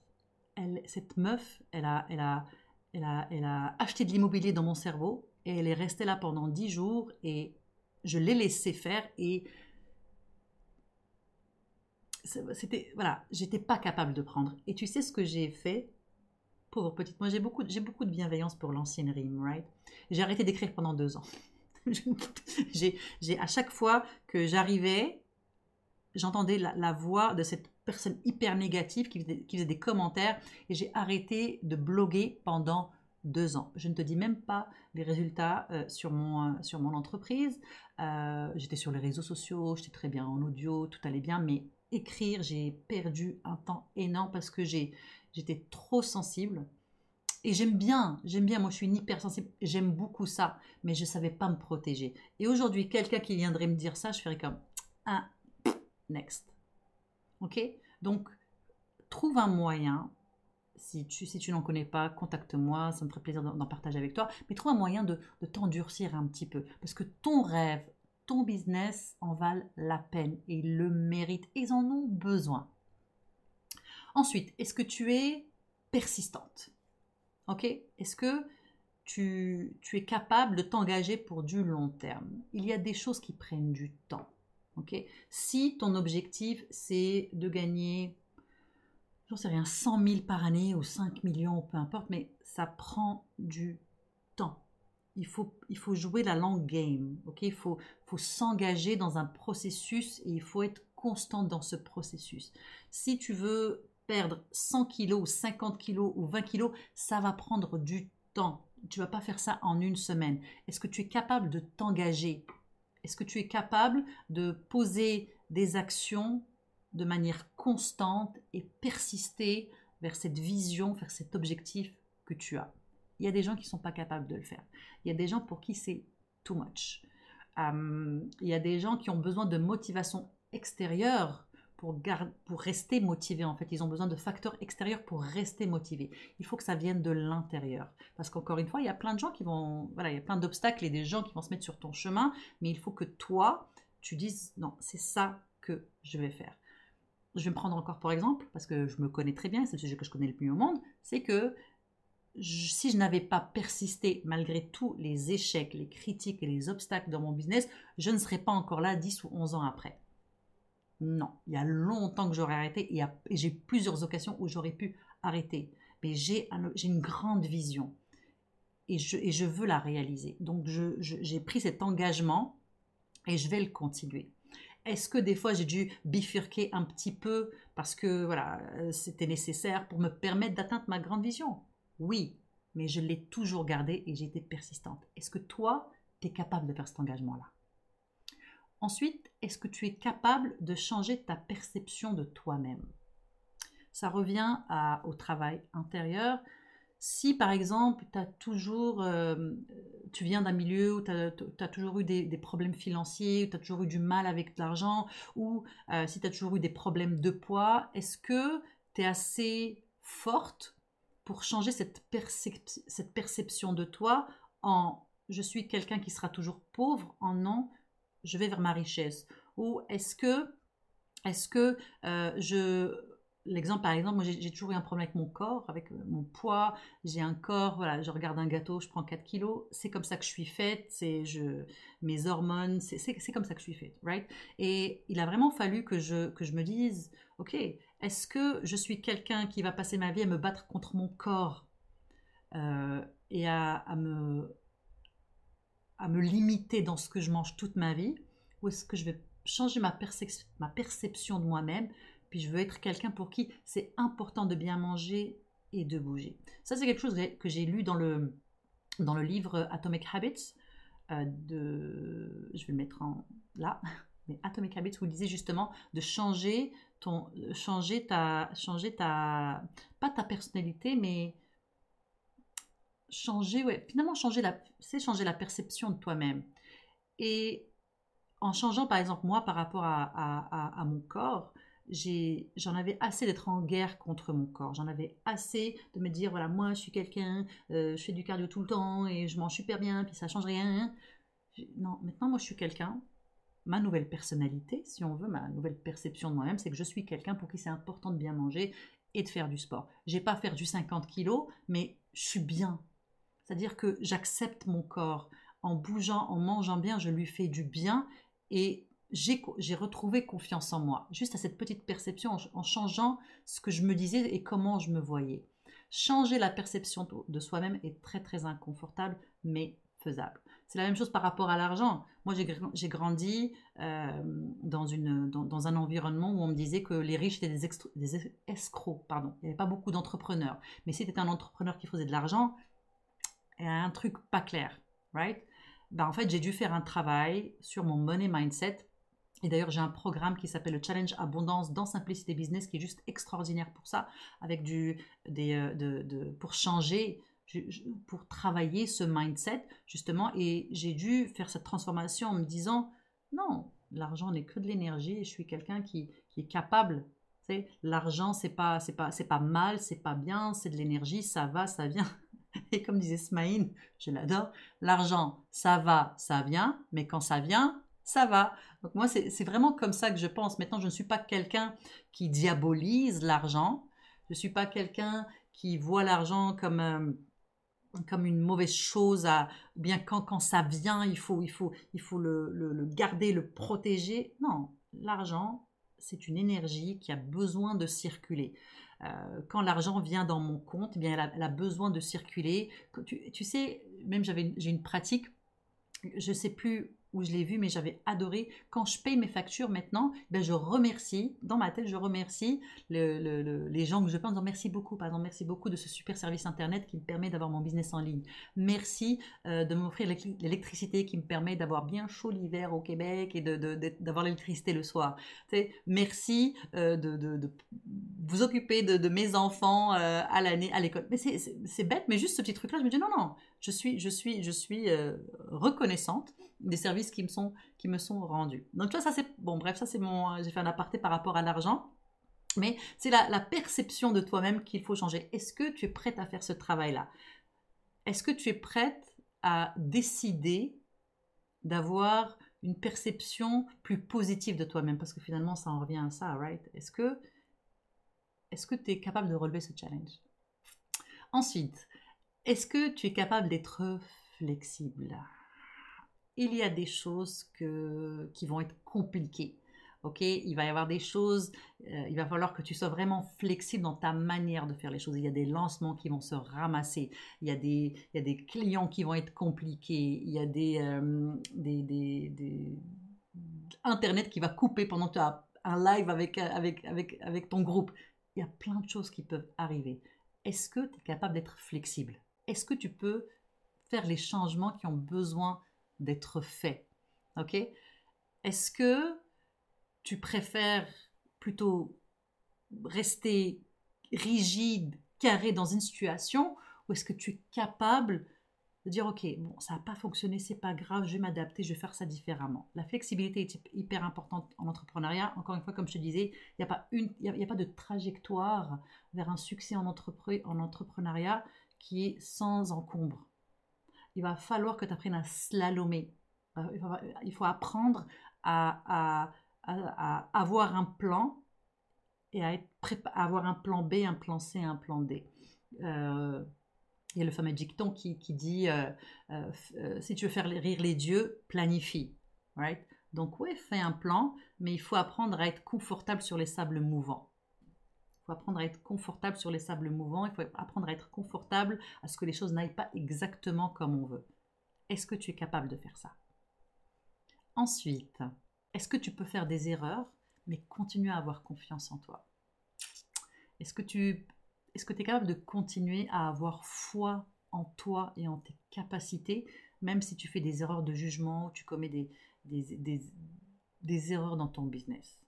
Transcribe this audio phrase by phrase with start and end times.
[0.86, 2.46] Cette meuf, elle a, elle a,
[2.94, 6.70] elle a, acheté de l'immobilier dans mon cerveau et elle est restée là pendant dix
[6.70, 7.56] jours et
[8.04, 9.46] je l'ai laissé faire et
[12.24, 14.56] c'était voilà, j'étais pas capable de prendre.
[14.68, 15.92] Et tu sais ce que j'ai fait?
[16.70, 19.66] Pauvre petite, moi j'ai beaucoup, j'ai beaucoup de bienveillance pour l'ancienne rime, right?
[20.10, 21.24] J'ai arrêté d'écrire pendant deux ans.
[22.74, 25.22] j'ai à chaque fois que j'arrivais,
[26.16, 30.74] j'entendais la, voix de cette personne hyper négative qui faisait, qui faisait des commentaires et
[30.74, 32.92] j'ai arrêté de bloguer pendant
[33.24, 33.72] deux ans.
[33.76, 37.60] Je ne te dis même pas les résultats euh, sur, mon, euh, sur mon entreprise.
[38.00, 41.66] Euh, j'étais sur les réseaux sociaux, j'étais très bien en audio, tout allait bien, mais
[41.92, 46.66] écrire, j'ai perdu un temps énorme parce que j'étais trop sensible.
[47.44, 51.02] Et j'aime bien, j'aime bien, moi je suis une hypersensible, j'aime beaucoup ça, mais je
[51.02, 52.14] ne savais pas me protéger.
[52.40, 54.58] Et aujourd'hui, quelqu'un qui viendrait me dire ça, je ferais comme,
[55.06, 55.28] ah,
[56.10, 56.54] next.
[57.42, 57.60] Ok?
[58.02, 58.30] Donc,
[59.10, 60.12] trouve un moyen
[60.82, 64.28] si tu, si n'en connais pas, contacte-moi, ça me ferait plaisir d'en partager avec toi.
[64.50, 65.20] Mais trouve un moyen de,
[65.54, 66.66] t'endurcir un petit peu.
[66.82, 67.88] Parce que ton rêve,
[68.26, 71.50] ton business en valent la peine et ils le méritent.
[71.56, 72.70] Ils en ont besoin.
[74.16, 75.48] Ensuite, est-ce que tu es
[75.92, 76.72] persistante?
[77.48, 77.66] Ok?
[77.98, 78.48] Est-ce que
[79.04, 82.44] tu, es capable de t'engager pour du long terme?
[82.54, 84.30] Il y a des choses qui prennent du temps.
[85.30, 88.16] Si ton objectif, c'est de gagner
[89.32, 93.26] j'en sais rien, 100 000 par année ou 5 millions, peu importe, mais ça prend
[93.40, 93.80] du
[94.36, 94.62] temps.
[95.16, 100.20] Il faut, il faut jouer la long game, Il faut, faut s'engager dans un processus
[100.26, 102.52] et il faut être constant dans ce processus.
[102.92, 108.10] Si tu veux perdre 100 kilos, 50 kilos ou 20 kilos, ça va prendre du
[108.34, 108.66] temps.
[108.90, 110.42] Tu vas pas faire ça en une semaine.
[110.68, 112.46] Est-ce que tu es capable de t'engager
[113.04, 116.44] Est-ce que tu es capable de poser des actions
[116.94, 121.94] de manière constante et persister vers cette vision, vers cet objectif
[122.26, 122.74] que tu as?
[123.20, 124.64] Il y a des gens qui ne sont pas capables de le faire.
[125.04, 126.04] Il y a des gens pour qui c'est
[126.44, 127.04] too much.
[127.58, 131.48] Il y a des gens qui ont besoin de motivation extérieure
[131.82, 133.44] pour, rester motivés.
[133.44, 136.12] En fait, ils ont besoin de facteurs extérieurs pour rester motivés.
[136.40, 137.92] Il faut que ça vienne de l'intérieur.
[138.16, 139.90] Parce qu'encore une fois, il y a plein de gens qui vont...
[139.96, 141.92] Voilà, il y a plein d'obstacles et des gens qui vont se mettre sur ton
[141.92, 142.34] chemin.
[142.62, 146.56] Mais il faut que toi, tu dises, non, c'est ça que je vais faire
[147.36, 149.74] je vais me prendre encore pour exemple, parce que je me connais très bien, c'est
[149.74, 151.56] le sujet que je connais le plus au monde, c'est que
[152.40, 157.20] si je n'avais pas persisté malgré tous les échecs, les critiques et les obstacles dans
[157.20, 157.68] mon business,
[157.98, 160.01] je ne serais pas encore là 10 ou 11 ans après.
[161.02, 164.96] Non, il y a longtemps que j'aurais arrêté et, j'ai plusieurs occasions où j'aurais pu
[165.24, 165.72] arrêter.
[166.04, 166.48] Mais j'ai
[166.84, 167.94] une grande vision
[168.88, 170.38] et je, veux la réaliser.
[170.40, 172.60] Donc j'ai pris cet engagement
[173.28, 174.30] et je vais le continuer.
[174.86, 178.62] Est-ce que des fois j'ai dû bifurquer un petit peu parce que voilà,
[178.92, 181.62] c'était nécessaire pour me permettre d'atteindre ma grande vision?
[182.00, 182.36] Oui,
[182.76, 185.08] mais je l'ai toujours gardé et j'ai été persistante.
[185.16, 187.52] Est-ce que toi, tu es capable de faire cet engagement-là?
[188.82, 192.84] Ensuite, est-ce que tu es capable de changer ta perception de toi-même?
[193.92, 194.58] Ça revient
[195.04, 196.40] au travail intérieur,
[197.04, 199.54] si par exemple, as toujours, euh,
[200.14, 203.60] tu viens d'un milieu où tu as, toujours eu des, problèmes financiers, où tu as
[203.60, 207.20] toujours eu du mal avec l'argent, ou euh, si tu as toujours eu des problèmes
[207.20, 208.62] de poids, est-ce que
[208.94, 210.76] tu es assez forte
[211.26, 212.04] pour changer cette,
[212.88, 214.28] cette perception de toi
[214.62, 217.70] en je suis quelqu'un qui sera toujours pauvre, en non,
[218.24, 220.54] je vais vers ma richesse Ou est-ce que,
[221.26, 222.96] est-ce que euh, je
[223.48, 226.24] L'exemple, par exemple, moi j'ai toujours eu un problème avec mon corps, avec euh, mon
[226.24, 226.76] poids.
[227.04, 229.64] J'ai un corps, voilà, je regarde un gâteau, je prends 4 kilos.
[229.72, 231.66] C'est comme ça que je suis faite, c'est je,
[232.04, 234.28] mes hormones, c'est comme ça que je suis faite, right?
[234.60, 237.56] Et il a vraiment fallu que je, que je me dise, ok,
[238.02, 241.08] est-ce que je suis quelqu'un qui va passer ma vie à me battre contre mon
[241.08, 241.66] corps
[242.54, 244.56] euh, et à, à, me,
[246.02, 248.16] à me limiter dans ce que je mange toute ma vie
[248.62, 251.90] Ou est-ce que je vais changer ma, perception de moi-même
[252.30, 255.38] puis je veux être quelqu'un pour qui c'est important de bien manger
[255.74, 256.38] et de bouger.
[256.64, 258.34] Ça, c'est quelque chose que j'ai lu dans le,
[259.00, 260.54] dans le livre Atomic Habits.
[261.12, 263.82] Euh, de, je vais le mettre en, là.
[264.28, 269.64] Mais Atomic Habits, vous disait justement de changer, ton, changer, ta, changer ta,
[270.00, 271.36] pas ta personnalité, mais
[273.12, 276.44] changer, ouais, finalement changer la, c'est changer la perception de toi-même.
[277.20, 277.68] Et
[278.42, 281.54] en changeant, par exemple, moi, par rapport à, à, à mon corps,
[281.90, 284.74] j'en avais assez d'être en guerre contre mon corps.
[284.74, 288.24] J'en avais assez de me dire, voilà, moi, je suis quelqu'un, euh, je fais du
[288.24, 290.94] cardio tout le temps et je mange super bien, puis ça change rien.
[291.78, 293.02] Non, maintenant, moi, je suis quelqu'un.
[293.66, 297.06] Ma nouvelle personnalité, si on veut, ma nouvelle perception de moi-même, c'est que je suis
[297.06, 298.74] quelqu'un pour qui c'est important de bien manger
[299.14, 299.88] et de faire du sport.
[300.08, 302.80] J'ai pas faire du 50 kilos, mais je suis bien.
[303.52, 305.30] C'est-à-dire que j'accepte mon corps.
[305.62, 308.08] En bougeant, en mangeant bien, je lui fais du bien
[308.50, 313.70] et j'ai retrouvé confiance en moi, juste à cette petite perception, en, changeant ce que
[313.70, 315.46] je me disais et comment je me voyais.
[315.90, 320.40] Changer la perception de soi-même est très très inconfortable, mais faisable.
[320.70, 322.06] C'est la même chose par rapport à l'argent.
[322.24, 322.34] Moi,
[322.74, 324.24] j'ai grandi euh,
[324.64, 329.06] dans, un environnement où on me disait que les riches étaient des, des escrocs.
[329.10, 329.34] Pardon.
[329.42, 330.62] Il n'y avait pas beaucoup d'entrepreneurs.
[330.86, 332.56] Mais si tu étais un entrepreneur qui faisait de l'argent,
[333.68, 334.80] a un truc pas clair.
[335.14, 335.44] Right?
[335.92, 338.78] Ben, en fait, j'ai dû faire un travail sur mon money mindset
[339.44, 342.80] et d'ailleurs, j'ai un programme qui s'appelle le Challenge Abondance dans Simplicité Business qui est
[342.80, 344.08] juste extraordinaire pour ça,
[344.40, 344.98] avec du,
[345.28, 347.20] des, euh, de, pour changer,
[348.08, 350.32] pour travailler ce mindset justement.
[350.36, 352.92] Et j'ai dû faire cette transformation en me disant
[353.32, 357.06] non, l'argent n'est que de l'énergie et je suis quelqu'un qui, qui, est capable.
[357.84, 361.48] L'argent, c'est pas, c'est pas, c'est pas mal, c'est pas bien, c'est de l'énergie, ça
[361.48, 362.08] va, ça vient.
[362.72, 367.82] Et comme disait Smaïn, je l'adore, l'argent, ça va, ça vient, mais quand ça vient,
[368.04, 368.54] ça va.
[368.84, 370.60] Donc moi, c'est vraiment comme ça que je pense.
[370.60, 371.76] Maintenant, je ne suis pas quelqu'un
[372.12, 373.86] qui diabolise l'argent.
[374.28, 377.12] Je ne suis pas quelqu'un qui voit l'argent comme, euh,
[378.10, 379.26] comme une mauvaise chose.
[379.26, 383.34] À, bien quand, quand ça vient, il faut, il faut, il faut le, le, garder,
[383.34, 384.34] le protéger.
[384.42, 388.54] Non, l'argent, c'est une énergie qui a besoin de circuler.
[389.04, 392.70] Euh, quand l'argent vient dans mon compte, eh bien, elle a, besoin de circuler.
[393.06, 395.26] Tu, tu sais, même j'ai une pratique,
[396.04, 398.50] je ne sais plus où je l'ai vu, mais j'avais adoré.
[398.70, 403.86] Quand je paye mes factures maintenant, ben je remercie, dans ma tête, je remercie les
[403.86, 406.46] gens que je pense en merci beaucoup, par exemple, merci beaucoup de ce super service
[406.46, 408.22] Internet qui me permet d'avoir mon business en ligne.
[408.56, 413.42] Merci euh, de m'offrir l'électricité qui me permet d'avoir bien chaud l'hiver au Québec et
[413.42, 415.16] d'avoir l'électricité le soir.
[415.86, 417.52] merci euh, de,
[418.26, 421.08] vous occuper de, mes enfants euh, à l'année, à l'école.
[421.10, 424.00] Mais c'est bête, mais juste ce petit truc-là, je me dis non, non, je suis,
[424.00, 424.88] je suis, je suis
[425.50, 428.68] reconnaissante des services qui me sont, qui me sont rendus.
[428.74, 429.58] Donc ça c'est bon.
[429.58, 430.42] Bref, ça c'est mon.
[430.44, 431.92] J'ai fait un aparté par rapport à l'argent.
[432.58, 435.30] Mais c'est la, perception de toi-même qu'il faut changer.
[435.32, 437.10] Est-ce que tu es prête à faire ce travail-là?
[438.06, 440.78] Est-ce que tu es prête à décider
[441.64, 444.98] d'avoir une perception plus positive de toi-même?
[444.98, 446.70] Parce que finalement, ça en revient à ça, right?
[446.74, 447.16] Est-ce que
[448.76, 450.12] tu es capable de relever ce challenge?
[451.32, 451.88] Ensuite,
[452.46, 454.00] est-ce que tu es capable d'être
[454.38, 455.18] flexible?
[456.38, 459.58] Il y a des choses que, qui vont être compliquées.
[460.04, 461.52] Ok, il va y avoir des choses,
[461.88, 464.98] euh, il va falloir que tu sois vraiment flexible dans ta manière de faire les
[464.98, 465.16] choses.
[465.16, 468.18] Il y a des lancements qui vont se ramasser, il y a des, il y
[468.18, 472.80] a des clients qui vont être compliqués, il y a des, euh, des, des,
[473.84, 477.62] Internet qui va couper pendant que tu as un live avec, avec, avec, avec ton
[477.62, 477.92] groupe.
[478.36, 480.02] Il y a plein de choses qui peuvent arriver.
[480.46, 482.20] Est-ce que tu es capable d'être flexible?
[482.52, 483.28] Est-ce que tu peux
[483.92, 485.62] faire les changements qui ont besoin
[486.00, 486.88] d'être fait.
[487.38, 487.56] Ok?
[488.44, 489.20] Est-ce que
[490.04, 490.88] tu préfères
[491.40, 491.98] plutôt
[492.86, 493.62] rester
[494.12, 496.56] rigide, carré dans une situation,
[496.88, 498.26] ou est-ce que tu es capable
[498.86, 501.72] de dire ok bon ça n'a pas fonctionné c'est pas grave je vais m'adapter je
[501.72, 502.72] vais faire ça différemment?
[502.74, 505.34] La flexibilité est hyper importante en entrepreneuriat.
[505.38, 507.48] Encore une fois comme je te disais il n'y a pas une il y a,
[507.48, 508.80] pas de trajectoire
[509.14, 511.44] vers un succès en, en entrepreneuriat
[511.82, 513.28] qui est sans encombre
[514.16, 516.14] il va falloir que tu apprennes à slalomer.
[516.58, 516.64] Euh,
[517.24, 518.06] il faut apprendre
[518.44, 519.32] à,
[520.34, 521.44] avoir un plan
[522.34, 522.68] et à, être
[523.14, 525.30] avoir un plan B, un plan C, un plan D.
[525.82, 526.44] Euh,
[527.16, 530.96] il y a le fameux dicton qui, dit euh, si tu veux faire rire les
[530.96, 532.16] dieux, planifie.
[532.56, 532.80] Right?
[533.14, 536.80] Donc, oui, fais un plan, mais il faut apprendre à être confortable sur les sables
[536.80, 537.31] mouvants.
[538.32, 540.26] Apprendre à être confortable sur les sables mouvants.
[540.26, 544.02] Il faut apprendre à être confortable à ce que les choses n'aillent pas exactement comme
[544.02, 544.26] on veut.
[544.88, 546.16] Est-ce que tu es capable de faire ça?
[547.58, 548.20] Ensuite,
[548.74, 550.10] est-ce que tu peux faire des erreurs,
[550.48, 552.26] mais continuer à avoir confiance en toi?
[553.60, 554.26] Est-ce que tu
[554.76, 559.46] es capable de continuer à avoir foi en toi et en tes capacités,
[559.82, 562.10] même si tu fais des erreurs de jugement, ou tu commets
[562.46, 565.20] des erreurs dans ton business?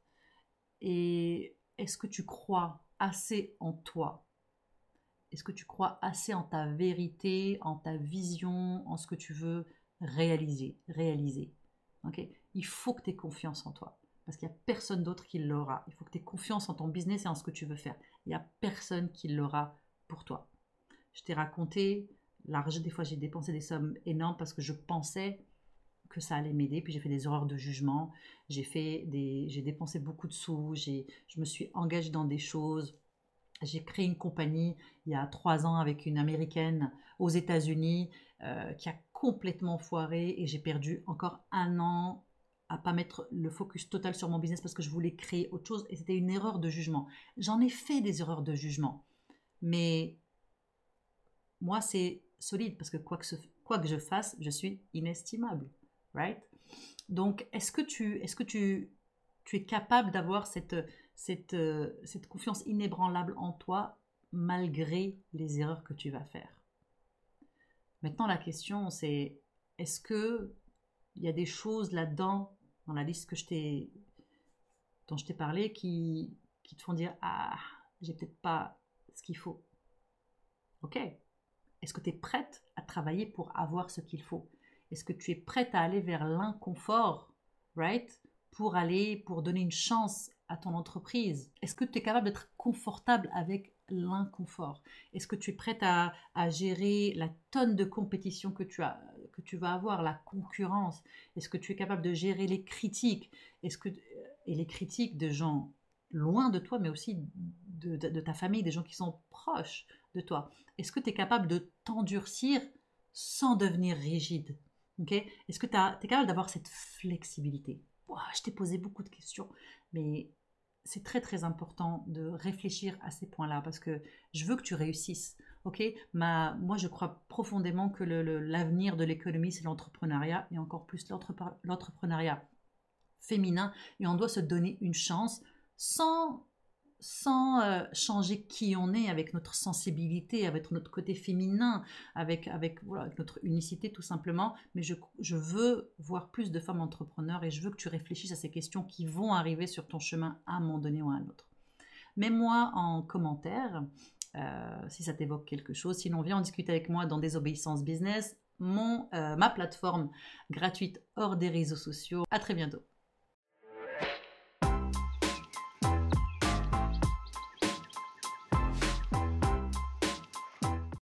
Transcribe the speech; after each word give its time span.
Et 0.79 1.57
est-ce 1.77 1.97
que 1.97 2.07
tu 2.07 2.25
crois 2.25 2.82
assez 3.03 3.55
en 3.59 3.73
toi 3.73 4.25
Est-ce 5.31 5.43
que 5.43 5.51
tu 5.51 5.65
crois 5.65 5.99
assez 6.01 6.33
en 6.33 6.43
ta 6.43 6.67
vérité, 6.67 7.57
en 7.61 7.75
ta 7.75 7.97
vision, 7.97 8.87
en 8.87 8.95
ce 8.95 9.07
que 9.07 9.15
tu 9.15 9.33
veux 9.33 9.65
réaliser, 9.99 10.77
réaliser? 10.87 11.53
Il 12.53 12.65
faut 12.65 12.93
que 12.93 13.01
tu 13.01 13.09
aies 13.09 13.15
confiance 13.15 13.65
en 13.65 13.71
toi. 13.71 13.99
Parce 14.25 14.37
qu'il 14.37 14.47
n'y 14.47 14.53
a 14.53 14.57
personne 14.65 15.03
d'autre 15.03 15.25
qui 15.25 15.39
l'aura. 15.39 15.83
Il 15.87 15.93
faut 15.93 16.05
que 16.05 16.11
tu 16.11 16.17
aies 16.17 16.23
confiance 16.23 16.69
en 16.69 16.75
ton 16.75 16.87
business 16.87 17.25
et 17.25 17.27
en 17.27 17.35
ce 17.35 17.43
que 17.43 17.51
tu 17.51 17.65
veux 17.65 17.75
faire. 17.75 17.95
Il 18.25 18.29
n'y 18.29 18.35
a 18.35 18.47
personne 18.61 19.11
qui 19.11 19.27
l'aura 19.27 19.77
pour 20.07 20.23
toi. 20.23 20.47
Je 21.13 21.23
t'ai 21.23 21.33
raconté, 21.33 22.09
l'argent, 22.45 22.79
des 22.79 22.89
fois 22.89 23.03
j'ai 23.03 23.17
dépensé 23.17 23.51
des 23.51 23.61
sommes 23.61 23.95
énormes 24.05 24.37
parce 24.37 24.53
que 24.53 24.61
je 24.61 24.73
pensais 24.73 25.45
que 26.09 26.21
ça 26.21 26.35
allait 26.35 26.53
m'aider. 26.53 26.81
Puis 26.81 26.93
j'ai 26.93 26.99
fait 26.99 27.09
des 27.09 27.25
erreurs 27.25 27.45
de 27.45 27.57
jugement, 27.57 28.11
j'ai 28.49 28.63
fait 28.63 29.05
des, 29.07 29.47
j'ai 29.49 29.61
dépensé 29.61 29.99
beaucoup 29.99 30.27
de 30.27 30.33
sous, 30.33 30.75
j'ai, 30.75 31.07
je 31.27 31.39
me 31.39 31.45
suis 31.45 31.69
engagée 31.73 32.11
dans 32.11 32.25
des 32.25 32.37
choses. 32.37 32.95
J'ai 33.61 33.83
créé 33.83 34.05
une 34.05 34.17
compagnie 34.17 34.75
il 35.05 35.11
y 35.11 35.15
a 35.15 35.25
trois 35.27 35.65
ans 35.65 35.75
avec 35.75 36.05
une 36.05 36.17
américaine 36.17 36.91
aux 37.19 37.29
États-Unis 37.29 38.09
euh, 38.41 38.73
qui 38.73 38.89
a 38.89 38.95
complètement 39.13 39.77
foiré 39.77 40.35
et 40.37 40.47
j'ai 40.47 40.59
perdu 40.59 41.03
encore 41.07 41.39
un 41.51 41.79
an 41.79 42.25
à 42.69 42.77
pas 42.77 42.93
mettre 42.93 43.27
le 43.31 43.49
focus 43.49 43.89
total 43.89 44.15
sur 44.15 44.29
mon 44.29 44.39
business 44.39 44.61
parce 44.61 44.73
que 44.73 44.81
je 44.81 44.89
voulais 44.89 45.13
créer 45.13 45.47
autre 45.51 45.67
chose 45.67 45.85
et 45.89 45.95
c'était 45.95 46.17
une 46.17 46.29
erreur 46.29 46.59
de 46.59 46.69
jugement. 46.69 47.07
J'en 47.37 47.61
ai 47.61 47.69
fait 47.69 48.01
des 48.01 48.21
erreurs 48.21 48.41
de 48.41 48.55
jugement, 48.55 49.05
mais 49.61 50.17
moi 51.61 51.81
c'est 51.81 52.23
solide 52.39 52.77
parce 52.77 52.89
que 52.89 52.97
quoi 52.97 53.17
que, 53.17 53.25
quoi 53.63 53.79
que 53.79 53.87
je 53.87 53.97
fasse, 53.97 54.35
je 54.39 54.49
suis 54.49 54.81
inestimable, 54.93 55.69
right? 56.13 56.37
Donc 57.09 57.47
est-ce 57.51 57.71
que 57.71 57.81
tu 57.81 58.91
es 59.53 59.63
capable 59.65 60.11
d'avoir 60.11 60.47
cette 60.47 60.75
cette, 61.15 62.27
confiance 62.27 62.63
inébranlable 62.65 63.35
en 63.37 63.53
toi 63.53 63.97
malgré 64.31 65.17
les 65.33 65.59
erreurs 65.59 65.83
que 65.83 65.93
tu 65.93 66.09
vas 66.09 66.23
faire? 66.25 66.49
Maintenant, 68.01 68.27
la 68.27 68.37
question, 68.37 68.89
c'est 68.89 69.39
est-ce 69.77 70.01
que 70.01 70.53
il 71.15 71.23
y 71.23 71.27
a 71.27 71.33
des 71.33 71.45
choses 71.45 71.91
là-dedans, 71.91 72.57
dans 72.87 72.93
la 72.93 73.03
liste 73.03 73.29
que 73.29 73.35
je 73.35 73.45
t'ai, 73.45 73.91
dont 75.07 75.15
je 75.15 75.25
t'ai 75.25 75.33
parlé, 75.33 75.71
qui, 75.71 76.35
qui 76.63 76.75
te 76.75 76.81
font 76.81 76.93
dire 76.93 77.15
Ah, 77.21 77.57
j'ai 78.01 78.13
peut-être 78.13 78.41
pas 78.41 78.79
ce 79.13 79.21
qu'il 79.21 79.37
faut. 79.37 79.63
Ok. 80.81 80.97
Est-ce 81.81 81.93
que 81.93 82.01
tu 82.01 82.09
es 82.09 82.13
prête 82.13 82.63
à 82.75 82.81
travailler 82.81 83.25
pour 83.25 83.55
avoir 83.57 83.89
ce 83.89 84.01
qu'il 84.01 84.21
faut? 84.21 84.49
Est-ce 84.93 85.03
que 85.03 85.11
tu 85.11 85.31
es 85.31 85.35
prête 85.35 85.73
à 85.73 85.81
aller 85.81 86.01
vers 86.01 86.23
l'inconfort, 86.23 87.33
right 87.75 88.21
Pour 88.51 88.75
aller, 88.75 89.17
pour 89.17 89.41
donner 89.41 89.61
une 89.61 89.71
chance 89.71 90.29
à 90.49 90.55
ton 90.55 90.75
entreprise? 90.75 91.51
Est-ce 91.63 91.73
que 91.73 91.83
tu 91.83 91.97
es 91.97 92.03
capable 92.03 92.25
d'être 92.25 92.51
confortable 92.57 93.27
avec 93.33 93.73
l'inconfort? 93.89 94.83
Est-ce 95.13 95.25
que 95.25 95.35
tu 95.35 95.49
es 95.49 95.55
prête 95.55 95.81
à, 95.81 96.13
gérer 96.51 97.11
la 97.15 97.29
tonne 97.49 97.75
de 97.75 97.85
compétition 97.85 98.51
que 98.51 98.61
tu, 98.61 98.83
as, 98.83 99.01
que 99.31 99.41
tu 99.41 99.57
vas 99.57 99.73
avoir, 99.73 100.03
la 100.03 100.13
concurrence? 100.25 101.01
Est-ce 101.35 101.49
que 101.49 101.57
tu 101.57 101.71
es 101.71 101.75
capable 101.75 102.03
de 102.03 102.13
gérer 102.13 102.45
les 102.45 102.63
critiques? 102.63 103.31
Est-ce 103.63 103.79
que, 103.79 103.89
Et 104.45 104.53
les 104.53 104.67
critiques 104.67 105.17
de 105.17 105.29
gens 105.29 105.73
loin 106.11 106.51
de 106.51 106.59
toi, 106.59 106.77
mais 106.77 106.89
aussi 106.89 107.17
de, 107.79 108.19
ta 108.19 108.35
famille, 108.35 108.61
des 108.61 108.69
gens 108.69 108.83
qui 108.83 108.93
sont 108.93 109.17
proches 109.31 109.87
de 110.13 110.21
toi. 110.21 110.51
Est-ce 110.77 110.91
que 110.91 110.99
tu 110.99 111.09
es 111.09 111.13
capable 111.15 111.47
de 111.47 111.71
t'endurcir 111.83 112.61
sans 113.11 113.55
devenir 113.55 113.97
rigide? 113.97 114.55
Est-ce 114.99 115.59
que 115.59 115.67
tu 115.67 115.75
es 115.75 116.07
capable 116.07 116.27
d'avoir 116.27 116.49
cette 116.49 116.67
flexibilité? 116.67 117.81
Je 118.35 118.41
t'ai 118.43 118.51
posé 118.51 118.77
beaucoup 118.77 119.03
de 119.03 119.09
questions, 119.09 119.49
mais 119.91 120.29
c'est 120.85 121.03
très 121.03 121.21
très 121.21 121.43
important 121.43 122.03
de 122.07 122.27
réfléchir 122.27 122.97
à 123.01 123.09
ces 123.09 123.25
points-là 123.25 123.61
parce 123.61 123.79
que 123.79 124.01
je 124.33 124.45
veux 124.45 124.55
que 124.55 124.61
tu 124.61 124.75
réussisses. 124.75 125.37
Ok, 125.63 125.81
Ma, 126.11 126.55
moi 126.55 126.75
je 126.77 126.87
crois 126.87 127.23
profondément 127.29 127.89
que 127.89 128.03
l'avenir 128.03 128.97
de 128.97 129.05
l'économie 129.05 129.51
c'est 129.51 129.63
l'entrepreneuriat 129.63 130.47
et 130.51 130.59
encore 130.59 130.85
plus 130.85 131.07
l'entrepreneuriat 131.63 132.43
féminin 133.21 133.71
et 134.01 134.07
on 134.07 134.15
doit 134.15 134.27
se 134.27 134.41
donner 134.41 134.77
une 134.81 134.93
chance 134.93 135.41
sans 135.77 136.45
sans 137.03 137.61
euh, 137.61 137.83
changer 137.91 138.43
qui 138.43 138.75
on 138.77 138.93
est 138.93 139.09
avec 139.09 139.33
notre 139.33 139.55
sensibilité, 139.55 140.47
avec 140.47 140.71
notre 140.71 140.89
côté 140.89 141.13
féminin, 141.13 141.83
avec, 142.15 142.49
notre 143.17 143.39
unicité 143.43 143.91
tout 143.91 144.01
simplement. 144.01 144.55
Mais 144.73 144.83
je, 144.83 144.93
je, 145.19 145.35
veux 145.35 145.91
voir 145.99 146.29
plus 146.29 146.49
de 146.49 146.59
femmes 146.59 146.79
entrepreneurs 146.79 147.43
et 147.43 147.51
je 147.51 147.61
veux 147.61 147.71
que 147.71 147.75
tu 147.75 147.89
réfléchisses 147.89 148.31
à 148.31 148.35
ces 148.35 148.49
questions 148.49 148.83
qui 148.83 149.05
vont 149.05 149.33
arriver 149.33 149.67
sur 149.67 149.85
ton 149.85 149.99
chemin 149.99 150.39
à 150.45 150.53
un 150.53 150.59
moment 150.61 150.79
donné 150.79 151.01
ou 151.01 151.09
à 151.09 151.15
un 151.15 151.25
autre. 151.27 151.45
Mets-moi 152.15 152.71
en 152.73 153.01
commentaire 153.01 153.83
euh, 154.35 154.81
si 154.87 155.03
ça 155.03 155.13
t'évoque 155.13 155.45
quelque 155.45 155.73
chose. 155.73 155.97
Sinon, 155.97 156.21
viens 156.21 156.37
en 156.37 156.41
discuter 156.41 156.71
avec 156.71 156.87
moi 156.87 157.05
dans 157.05 157.17
Désobéissance 157.17 157.83
Business, 157.83 158.37
mon, 158.59 159.09
euh, 159.13 159.35
ma 159.35 159.49
plateforme 159.49 160.09
gratuite 160.51 161.01
hors 161.17 161.35
des 161.35 161.49
réseaux 161.49 161.75
sociaux. 161.75 162.23
À 162.31 162.39
très 162.39 162.53
bientôt. 162.53 162.81